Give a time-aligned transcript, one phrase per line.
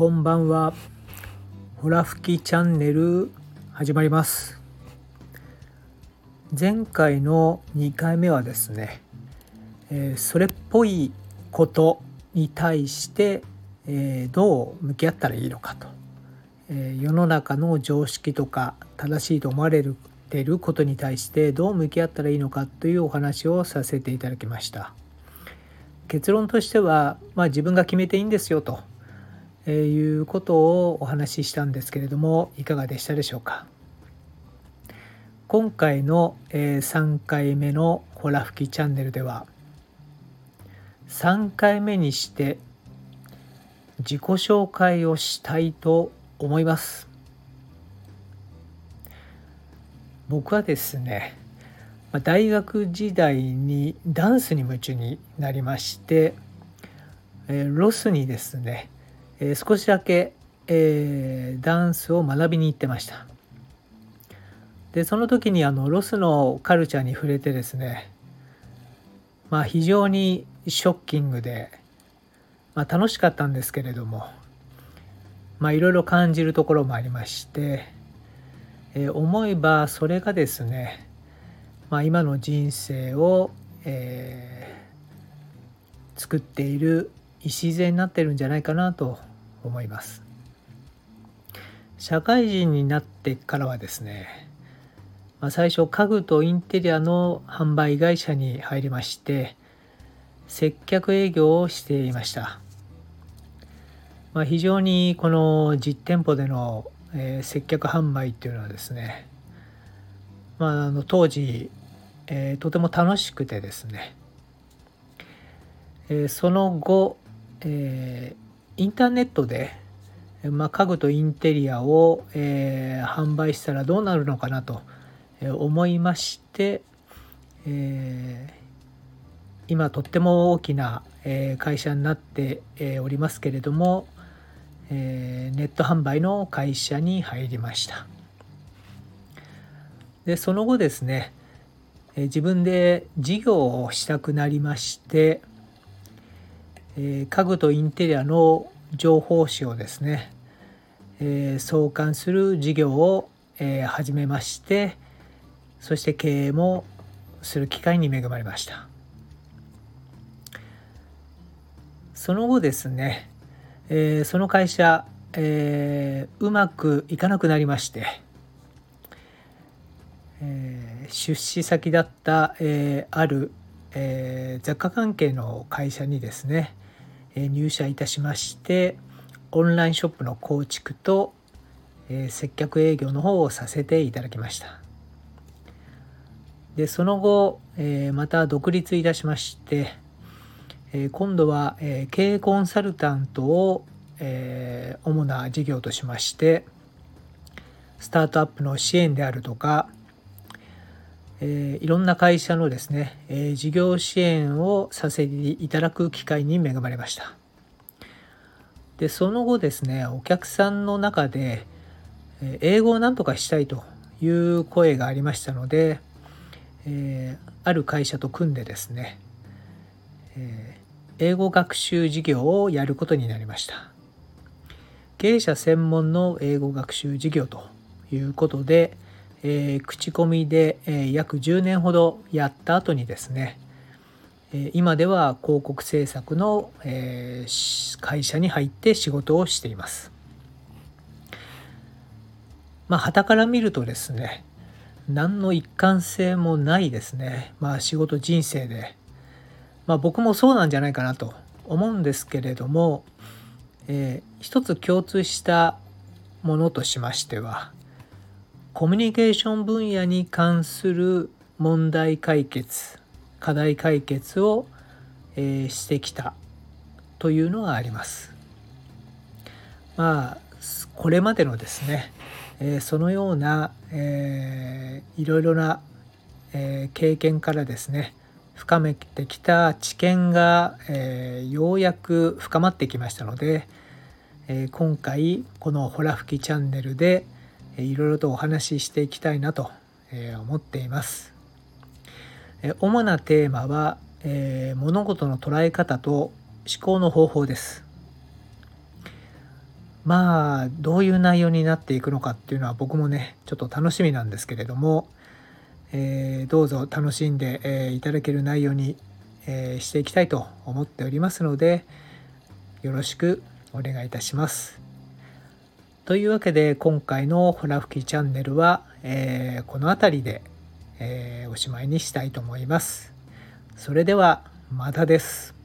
[0.00, 0.72] こんばんは。
[1.76, 3.30] ほら吹きチャンネル
[3.70, 4.58] 始まります。
[6.58, 9.02] 前回の2回目はですね、
[9.90, 11.12] えー、それっぽい
[11.50, 12.00] こと
[12.32, 13.42] に対して、
[13.86, 15.86] えー、どう向き合ったらいいのかと、
[16.70, 19.96] えー、世の中の常識とか正しいと思われる
[20.30, 24.94] てることに対してどう向き合ったらいいのかというお話をさせていただきました。
[26.08, 28.80] 結論としては、まあ、自分が決めていいんですよと
[29.66, 30.56] えいうこと
[30.88, 33.66] をお話ししたんですけれどもいかがでしたでしょうか？
[35.48, 39.46] 今回の、え3回目のほら吹きチャンネルでは
[41.08, 42.58] 3回目にして
[43.98, 47.08] 自己紹介をしたいと思います。
[50.28, 51.36] 僕はですね
[52.22, 56.34] 大学時代にダンスに夢中になりまして
[57.48, 58.88] ロスにですね
[59.40, 60.34] え少しだけ、
[60.66, 63.26] えー、ダンスを学びに行ってました。
[64.92, 68.10] でその時にあのロスのカルチャーに触れてですね
[69.48, 71.70] まあ非常にショッキングで、
[72.74, 74.26] まあ、楽しかったんですけれども
[75.58, 77.84] まあいろいろ感じるところもありまして、
[78.94, 81.06] えー、思えばそれがですね、
[81.88, 83.52] まあ、今の人生を、
[83.84, 89.18] えー、作っている礎になってるんじゃないかなと
[89.64, 90.30] 思います。
[92.00, 94.48] 社会人になってからはですね、
[95.38, 99.54] まあ、最初家具とインテリアの販売会社に入りまして
[100.48, 102.58] 接客営業をしていました、
[104.32, 109.26] まあ、非常にこの実店舗での、えー、接客販売っていうのはですね、
[110.58, 111.70] まあ、あの当時、
[112.28, 114.16] えー、とても楽しくてですね、
[116.08, 117.18] えー、その後、
[117.60, 118.49] えー
[118.80, 119.72] インターネットで、
[120.42, 124.80] まあ、家具とインテリアを、えー、販売したらどうなるのかなと
[125.42, 126.80] 思いまして、
[127.66, 128.54] えー、
[129.68, 134.08] 今とっても大きな、え会社になってえおりますけれども、
[134.88, 138.06] えネット販売の会社に入りました。
[140.24, 141.34] でその後ですね
[142.16, 145.42] え自分で事業をしたくなりまして
[146.96, 150.32] え家具とインテリアの情報誌をですね、
[151.20, 153.28] え創刊する事業を、
[153.60, 154.96] え始めまして
[155.80, 156.82] そして経営も
[157.42, 158.88] する機会に恵まれました。
[162.14, 163.30] その後ですね、
[163.88, 168.06] えその会社、えうまくいかなくなりまして、
[170.42, 173.52] え出資先だった、えある、
[173.94, 176.74] え雑貨関係の会社にですね
[177.36, 178.96] 入社いたしまして
[179.52, 181.34] オンラインショップの構築と
[182.28, 184.80] 接客営業の方をさせていただきました。
[186.76, 187.60] でその後
[188.12, 189.92] また独立いたしまして
[191.12, 191.76] 今度は
[192.10, 193.84] 経営コンサルタントを
[195.04, 196.64] 主な事業としまして
[197.98, 199.88] スタートアップの支援であるとか
[201.42, 207.34] えー、いろんな会社のですね、えー、事業支援をさせていただく機会に恵まれました。
[208.98, 211.66] で、その後ですね、お客さんの中で、
[212.42, 213.82] え、英語を何とかしたいと
[214.20, 216.00] いう声がありましたので、
[216.86, 219.18] えある会社と組んでですね、
[220.36, 220.78] え
[221.18, 223.90] 英語学習事業をやることになりました。
[225.16, 227.64] 経営者専門の英語学習事業と
[228.12, 228.96] いうことで、
[229.42, 233.58] えー、口コミで、えー、約10年ほどやった後にですね、
[234.52, 237.46] えー、今では広告制作の、え
[238.00, 240.10] 会社に入って仕事をしています。
[242.88, 244.44] まあ、旗から見るとですね、
[245.08, 248.96] 何の一貫性もないですね、まあ、仕事人生で。
[249.86, 251.34] まあ、僕もそうなんじゃないかなと
[251.64, 253.04] 思うんですけれども、
[253.88, 255.78] えー、一つ共通した
[256.42, 257.72] ものとしましては、
[258.72, 261.28] コミュニケーション分野に関する
[261.58, 263.00] 問題解決
[263.40, 264.64] 課題解決を、
[265.34, 266.34] えー、してきた
[267.18, 268.32] というのがあります。
[269.96, 270.38] まあ
[270.94, 272.12] これまでのですね、
[272.60, 275.80] えー、そのような、えー、いろいろな、
[276.52, 278.14] えー、経験からですね
[278.54, 283.66] 深めてきた知見が、えー、ようやく深まってきましたので、
[284.46, 287.26] えー、今回この「ほら吹きチャンネル」で
[287.76, 289.70] 「いろいろとお話ししていきたいなと
[290.42, 291.32] 思っています。
[292.80, 296.32] 主なテーマは、え物事の捉え方と思
[296.80, 297.84] 考の方法です。
[300.04, 305.08] まあどういう内容になっていくのかっていうのは僕もねちょっと楽しみなんですけれども、
[305.92, 308.96] えー、どうぞ楽しんで、えー、いただける内容に、
[309.46, 311.84] えー、していきたいと思っておりますので
[312.82, 314.89] よろしくお願いいたします。
[316.10, 320.42] というわけで今回のホラ吹きチャンネルは、えこの辺りで、
[320.98, 323.12] えおしまいにしたいと思います。
[323.76, 324.42] それでは
[324.72, 325.59] またです。